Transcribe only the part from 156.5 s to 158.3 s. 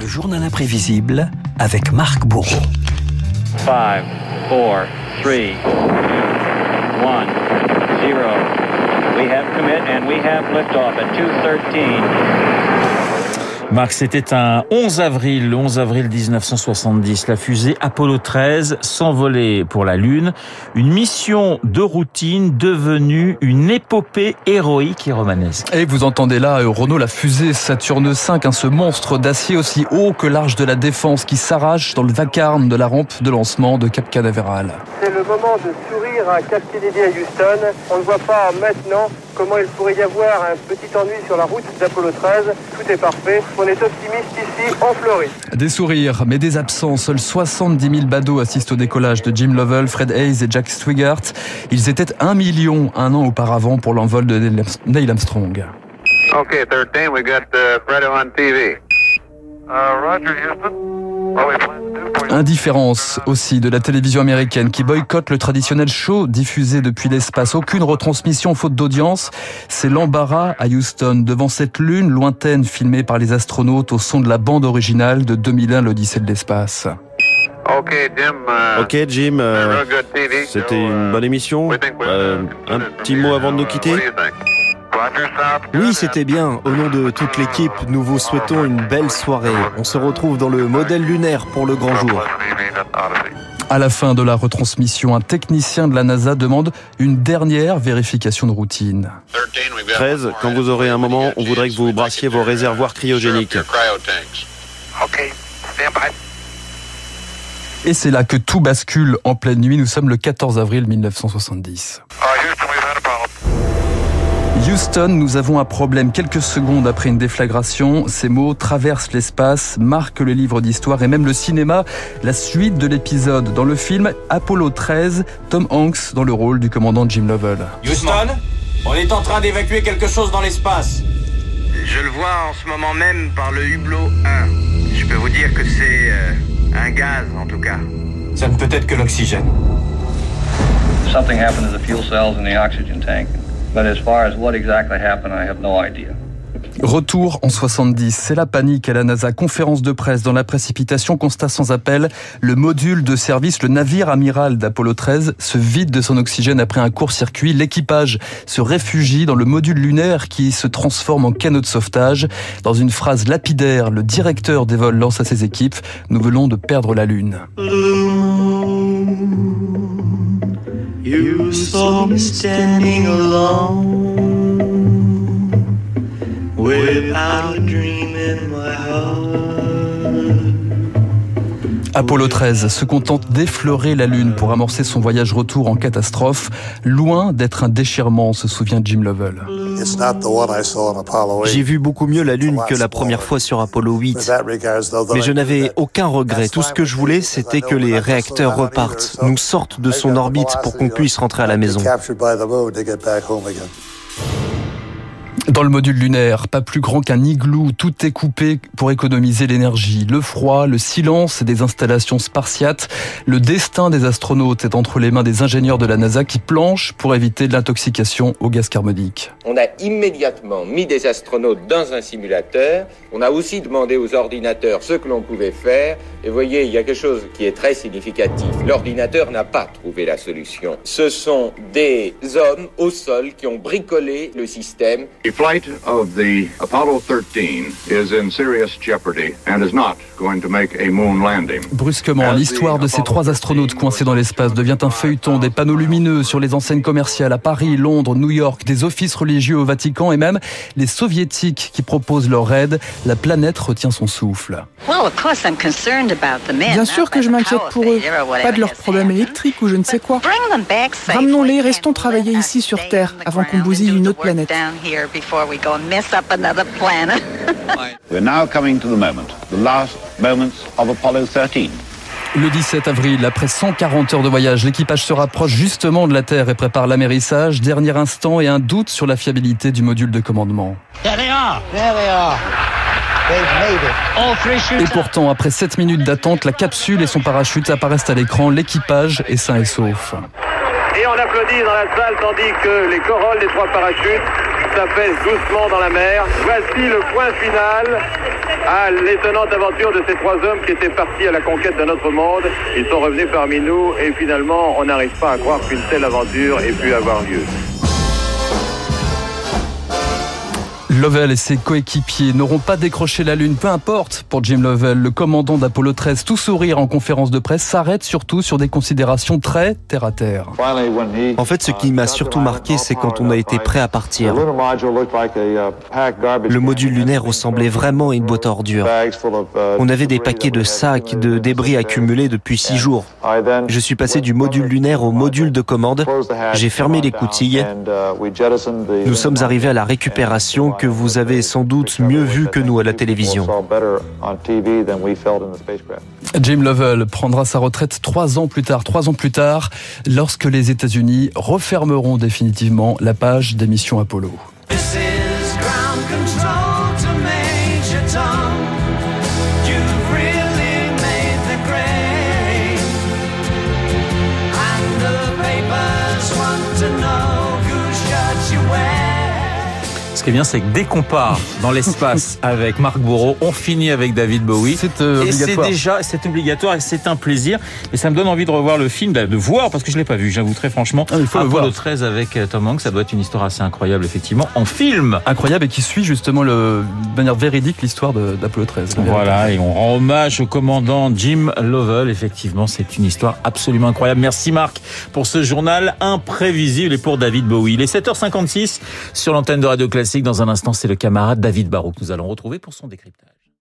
après un court-circuit. L'équipage